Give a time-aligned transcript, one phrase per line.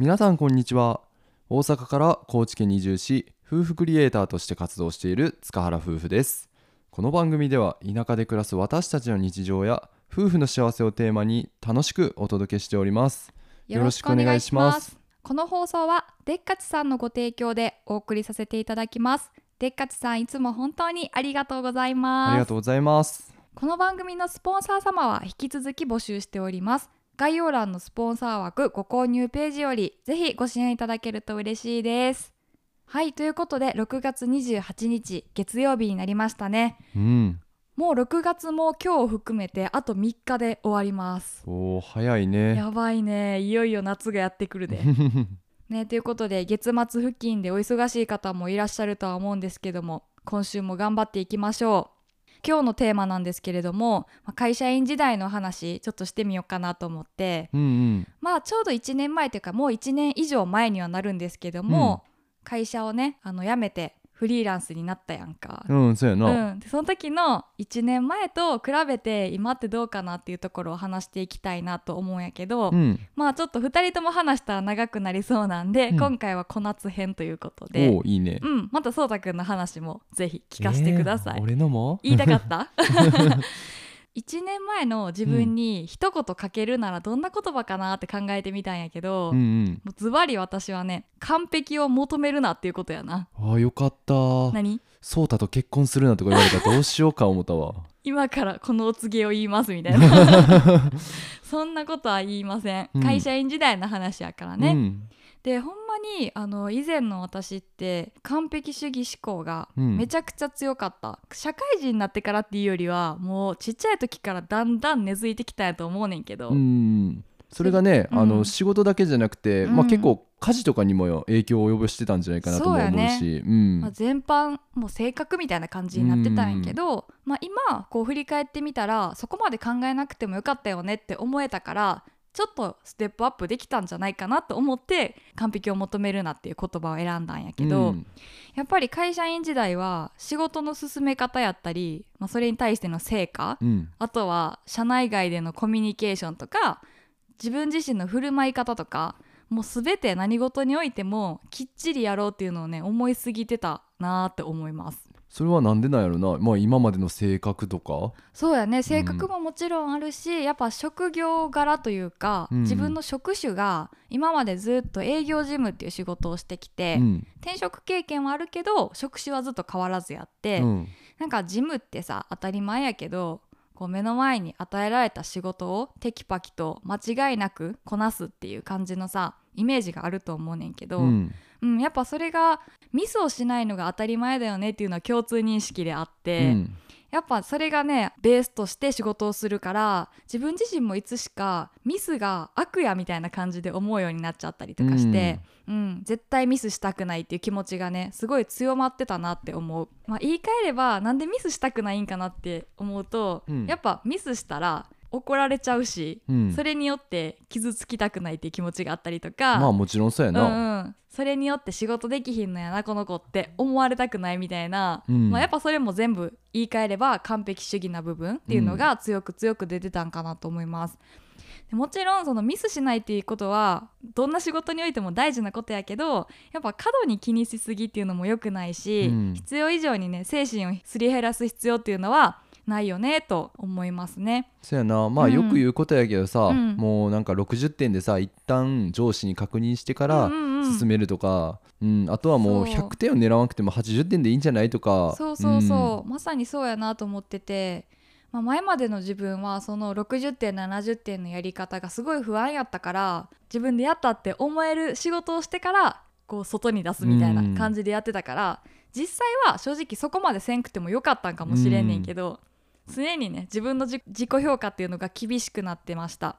[0.00, 1.02] 皆さんこんにちは。
[1.50, 6.48] 大阪から高知県に移住し夫婦クリエイターとして活動している塚原夫婦です。
[6.90, 13.30] この番組では田舎で暮らす私たちの日常や夫婦の幸せをテーマに楽しくお届けしております。
[13.68, 14.98] よろしくお願いします。
[15.22, 19.30] この放送はでっかちさんのご提供でお送りさせていただきます。
[19.58, 22.30] でっかちさんいつも本当にありがとうございます。
[22.30, 23.34] ありがとうございます。
[23.54, 26.88] この番組のスポンサー様は引き続き募集しております
[27.20, 32.32] 概要欄のスポンサー枠ご購入ページよりぜひご支援いただけると嬉しいです。
[32.86, 36.78] はいということで6月28日月曜日になりましたね。
[36.96, 37.40] うん。
[37.76, 41.42] もう6月も今日を含めてあと3日で終わります。
[41.46, 42.56] おー早いね。
[42.56, 43.38] やばいね。
[43.38, 44.80] いよいよ夏がやってくるで。
[45.68, 51.99] ねということで月末付近でお忙しい方もいらっしゃるとは思うんですけども今週も頑張っていきましょう
[52.46, 57.50] 今日のテーマなんですけれどもまあ会社員時代の話ちょっとしてみようかなと思って。
[57.52, 58.08] うんうん。
[58.20, 62.04] まあちょうど1年前というかもう1年以上前にはなるんですけども、
[62.44, 65.64] 会社をねあの辞めてフリーランスになったやんか。
[65.66, 73.00] うんそうやな、うん、でその時の1年前と比べて今ってどうかなっていうところを話していきたいなと思うんやけど、うん。
[73.16, 75.98] まあちょっと2人とも話したら長くなりそうなんで、うん。
[75.98, 78.40] 今回は小夏編ということで、おーいいね。
[78.42, 81.34] うん、またそうたくんの話もぜひ聞かせてください。
[81.38, 81.98] えー俺のも？
[82.02, 82.68] 言いたかった？
[84.16, 89.80] 1年前の自分に一言かけるならどんな言葉かなって考えてみたんやけど、うんうん。
[89.84, 93.28] もうズバリ私はね完璧を求めるなっていうことやな。
[93.36, 94.14] あーよかった。
[94.52, 94.80] 何？
[95.00, 97.74] そうたと結婚するなとか言われたらどうしようか思ったわ。
[98.02, 100.90] 今からこのお告げを言いますみたいな。
[101.42, 103.02] そんなことは言いません、うん。
[103.02, 105.08] 会社員時代の話やからね、うん。
[105.42, 109.96] でほんまにあの以前の私って完璧主義思考がうん。
[109.96, 117.24] めちゃくちゃ強かった、社会人になってからっていうよりはもうちっちゃい時からだんだん根付いてきたんやと思うねんけど、うん。
[117.50, 118.18] それがね、うん。
[118.20, 123.42] あの仕事だけじゃなくて、まあ、うん結構家事とかにも影響を及ぼしてたんじゃないかなとも思うし。
[123.46, 123.80] うん。
[123.80, 138.06] まあ、全般もう性格みたいな感じになってたんやけど、まあ、今こう振り返ってみたらそこまで考えなくてもよかったよねって思えたからちょっとステップアップできたんじゃないかなと思って完璧を求めるなっていう言葉を選んだんやけど、うん。
[138.54, 143.90] やっぱり会社員時代は仕事の進め方やったり、まあ、それに対しての成果、うん。
[143.98, 146.82] あとは社内外でのコミュニケーションとか
[147.42, 149.16] 自分自身の振る舞い方とか
[149.48, 158.12] もう全て何事においてもきっちりやろうっていうのをね思いすぎてたなーって思いますそれはなんでなんやろな、まあ、今までの性格とか。
[158.34, 158.82] そうやね。
[158.82, 162.62] 性格ももちろんあるし、やっぱ職業柄というか、うん。
[162.62, 167.26] 自分の職種が今までずっと営業事務っていう仕事をしてきて、うん。
[167.40, 170.88] 転職経験はあるけど職種はずっと変わらずやって、うん。
[171.20, 173.42] なんか事務ってさ当たり前やけど
[173.74, 176.96] こう目の前に与えられた仕事をテキパキと間
[177.30, 182.60] 違いなくこなすっていう感じのさイメージがあると思うねんけど、ううんんやっぱそれが
[182.92, 186.74] ミスをしないのが当たり前だよねっていうのは共通認識であっうて、ん。
[187.10, 203.66] やっぱそれがねベースとして仕事をするから自分自身もいつしかミスが悪やみたいな感じで思うようになっちゃったりとかして、うん絶対ミスしたくないっていう気持ちがねすごい強まってたなって思う、まあ、言い換えればなんでミスしたくないんかなって思うと、うん。
[203.66, 206.52] やっぱミスしたら怒られちゃうし、うん。
[206.52, 213.52] それによって傷つきたくないっていう気持ちがあったりとか、まあもちろんそうやうんな、うん、それによって仕事できひんのやなこの子って。
[213.58, 215.30] 思われたくないみたいな、うん。
[215.30, 220.98] まあ、やっぱそれも全部言い換えれば完璧主義な部分っていうのが強く強く出てたんかなと思います。
[221.70, 229.34] でもちろんそのミスしないっていうことはどんな仕事においても大事なことやけどやっぱ過度に気にしすぎっていうのも良くないし、うん。
[229.34, 234.50] 必要以上にね精神をすり減らす必要っていうのはないよねと思いますね。
[234.62, 235.10] そうやな。
[235.10, 235.32] まあうん。
[235.32, 236.76] よく言うことやけどさ、うん。
[236.76, 242.06] もうなんか60点でさ一旦上司に確認してからうんうんうん進めるとか、うん。
[242.08, 245.14] あとはもう100点を狙わなくても80点でいいんじゃないとか。
[245.18, 247.86] そうそうそう、まさにそうやなと思ってて、
[248.32, 258.60] まあ、前までの自分はその60点70点のやり方がすごい不安やったから自分でやったって思える仕事をしてからこう外に出すみたいな感じでやってたから、
[258.94, 262.38] 実際は正直そこまでせんくてもよかったんかもしれんねんけど、
[262.94, 266.36] 常にね自分の自自己評価っていうのが厳しくなってました。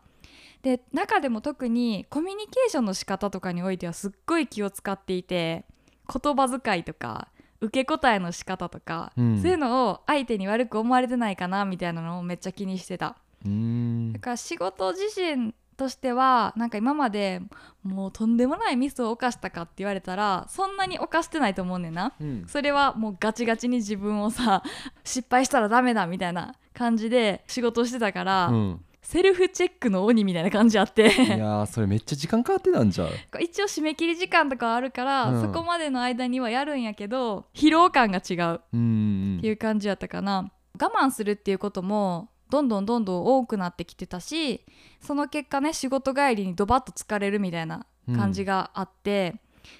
[0.61, 5.65] で中でも特にコミュニケーションの仕方とかにおいてはすっごい気を使っていて
[6.07, 7.29] 言葉遣いとか
[7.61, 9.41] 受け答えの仕方とか、うん。
[9.41, 13.17] そういうのを相手に悪く思われてないかなみたいなのをめっちゃ気にしてた。
[13.45, 14.13] うん。
[14.13, 17.41] だから仕事自身としてはなんか今まで
[17.81, 22.13] もうとんでもないミスを犯したかって言われたらそんなに犯してないと思うねんな。
[22.21, 22.45] うん。
[22.47, 24.61] それはもうガチガチに自分をさ
[25.03, 28.85] 失敗したらダメだみたいな感じで仕事をしてたから、うん。
[29.01, 33.09] セルフチェックの鬼みたいな感じあっいてやーそれめっちゃ時間かかってたんじゃう。
[33.41, 35.41] 一応締め切り時間とかあるから、うん。
[35.41, 44.65] そこまでの間にはやるんやけど疲労感が違うっうんていう感じやったかな、我慢するっていうこともどんどんどんどん多くなってきてたし
[44.99, 49.35] その結果ね仕事帰りにドバッと疲れるみたいな感じがあって、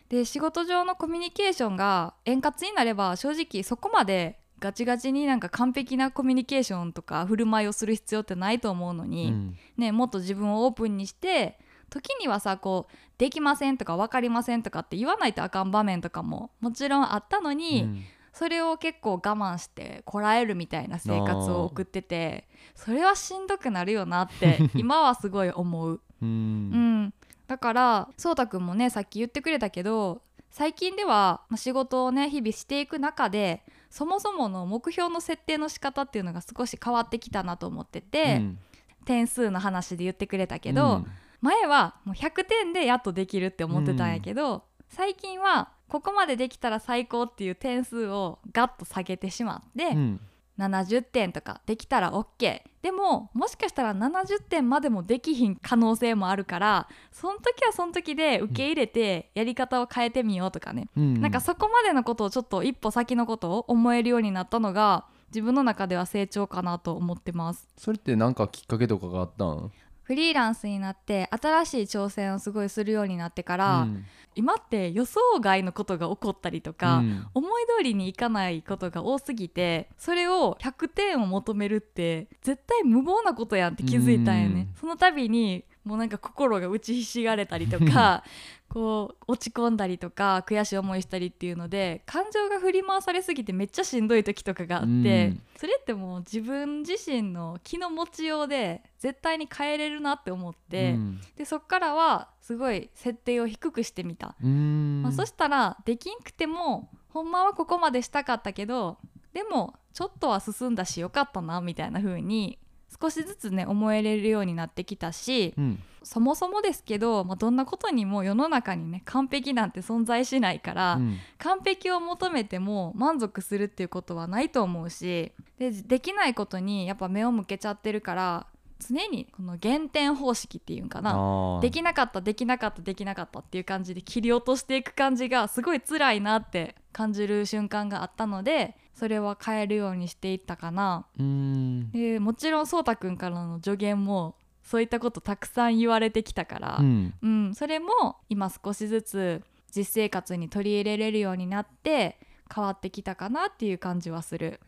[0.10, 9.58] で仕事上のコミュニケーションが円滑になれば正直そこまでガチガチになんか完璧なコミュニケーションとか振る舞いをする必要ってないと思うのうに、ん。
[9.78, 11.60] ね、もっと自分をオープンにして
[11.90, 26.02] 時にはさこう「できません」とか「分かりません」とかって言わないとあかん場面とかももちろんあったのに、うんそれを結構我慢してこらえるみたいな生活を送っててそれはしんどくなるよなって 今はすごい思う。
[26.22, 27.04] ううん。
[27.06, 27.14] ん、
[27.48, 38.60] だからそうたくんもねさっき言ってくれたけど最近ではまあ仕事をね日々していく中でそもそもの目標の設定の仕方っていうのが少し変わってきたなと思ってて、うん。
[39.06, 41.06] 点数の話で言ってくれたけど、
[41.42, 50.22] 前はもう100点でやっとできるって思ってたんやけど、最近はここまでできたら最高っていう点数をガッと下げてしまって、うん。
[50.60, 61.20] 70点とかできたら OK でももしかしたら70点までもできひん可能性もあるからその時はその時で受け入れてやり方を変えてみようとかね、うん。
[61.20, 67.68] なんかそこまでのことをちょっと一歩先のことを思えるようになったのが自分の中では成長かなと思ってます。
[67.76, 69.72] それってなんかきっかけとかがあったん？
[70.12, 74.04] フリーランスになって新しい挑戦をすごいするようになってから、うん。
[74.36, 77.26] 今って予想外のことが起こったりとか、うん。
[77.34, 84.68] 思い通りにいかないことが多すぎてそれを100点を求めるって絶対無謀なことやんって気づいたんよね。
[84.70, 84.76] うん。
[84.82, 88.24] その度にもうなんか心が打ちひしがれたりとか
[88.70, 95.42] こう落ち込んだりとか悔しい思いしたりっていうので感情が振り回されすぎてめっちゃしんどい時とかがあって、うん。
[95.58, 101.22] それってもう自分自身の気の持ちようで絶対に変えれるなって思って、うん。
[101.36, 104.36] でそっからはすごい設定を低くしてみた。
[104.42, 105.02] うん。
[105.04, 108.98] まあ、そしたらできんくてもほんまはここまでしたかったけど
[109.34, 112.58] でもちょっとは進んだしよかったなみたいな風に
[113.00, 115.80] 少しずつね思えれるようになってきたしうん。
[116.04, 121.18] そもそもですけど、まあ、どんなことにも世の中にね完璧なんて存在しないから、うん。
[121.38, 128.48] 完璧を求めても満足するっていうことはないと思うしでできないことにやっぱ目を向けちゃってるから
[128.82, 131.60] 常にこの減点方式っていうんかな。
[131.62, 141.08] できなかったできなかったできなかったっていう感じで切り落としていく感じがすごい辛いなって感じる瞬間があったのでそれは変えるようにしていったかな。
[141.18, 141.90] うん。
[141.90, 149.42] でもちろんそうたくんからの助言もそういったことたくさん言われてきたから、ううんんそれも今少しずつ
[149.76, 152.20] 実生活に取り入れれるようになって
[152.54, 154.60] 変わってきたかなっていう感じはする。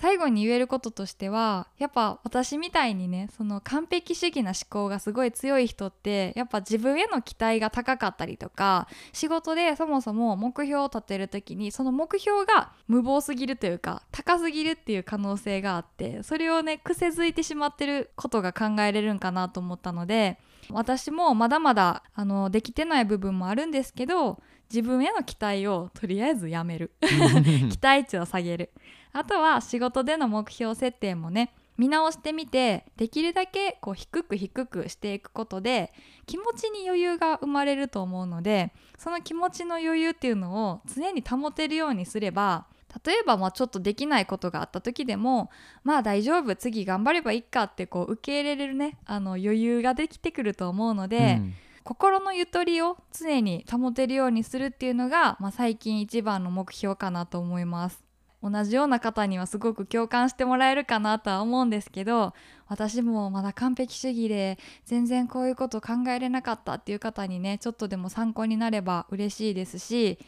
[0.00, 20.38] 最後に言えることとしてはやっぱ私みたいにねその完璧主義な思考がすごい強い人ってやっぱ自分への期待が高かったりとか仕事でそもそも目標を立てる時にその目標が無謀すぎるというか高すぎるっていう可能性があってそれをね癖づいてしまってることが考えれるんかなと思ったので
[20.70, 24.38] 私もまだまだあのできてない部分もあるんですけど
[24.70, 26.92] 自分への期待をとりあえずやめる。
[27.00, 28.70] 期待値を下げる
[29.12, 35.92] あとは仕事での目標設定もね見直してみてできるだけこう低く低くしていくことで
[36.26, 42.66] 気持ちに余裕が生まれると思うのでその気持ちの余裕っていうのを常に保てるようにすれば
[43.04, 45.50] 例えばまあちょっとできないことがあった時でも
[45.84, 51.54] まあ大丈夫次頑張ればいいかってこう受け入れれるねあの余裕ができてくると思うので、うん。
[51.84, 58.04] 心のゆとりを常に保てるようにするっていうのが、まあ、最近一番の目標かなと思います
[58.42, 62.34] 同じような方にはすごく共感してもらえるかなとは思うんですけど
[62.68, 70.18] 私もまだ完璧主義で全然こういうこと考えれなかったっていう方にねちょっとでも参考になれば嬉しいですし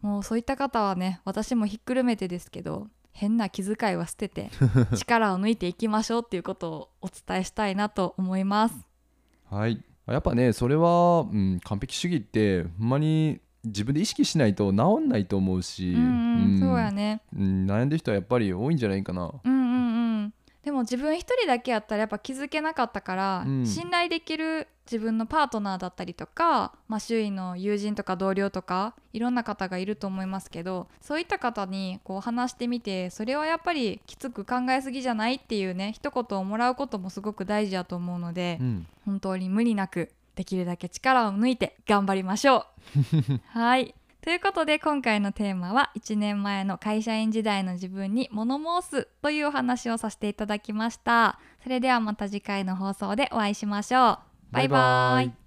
[0.00, 4.50] もうそういった方はね私もひっくるめてですけど変な気遣いは捨てて
[4.96, 8.86] 力を抜いていきましょうっていうことをお伝えしたいなと思います。
[9.48, 16.60] はいやっぱねそれは、うん、完璧主義ってほんまに自分で意識しないと治んないと思うし、うんうん、ん。
[16.60, 17.20] そうやね。
[17.36, 19.32] うん悩んでる人はやっぱり多いんじゃないかな。
[19.44, 20.34] うんうんうん。
[20.62, 23.66] でも自分一人だけやったらやっぱ気づけなかったから、うん。
[23.66, 38.86] 信頼できる自分のパートナーだったりとか、まあ、周囲の友人とか同僚とかいろんな方がいると思いますけどそういった方にこう話してみてそれはやっぱりきつく考えすぎじゃないっていうね一言をもらうこともすごく大事だと思うので、うん。
[39.06, 42.64] 本当に無理なくできるだけ力を抜いて頑張りましょ
[42.96, 43.40] う。
[43.58, 43.94] はい。
[44.22, 51.38] ということで今回のテーマは1年前の会社員時代の自分に物申すというお話をさせていただきました。
[51.62, 54.18] それではまた次回の放送でお会いしましょう。
[54.52, 55.39] バイバイ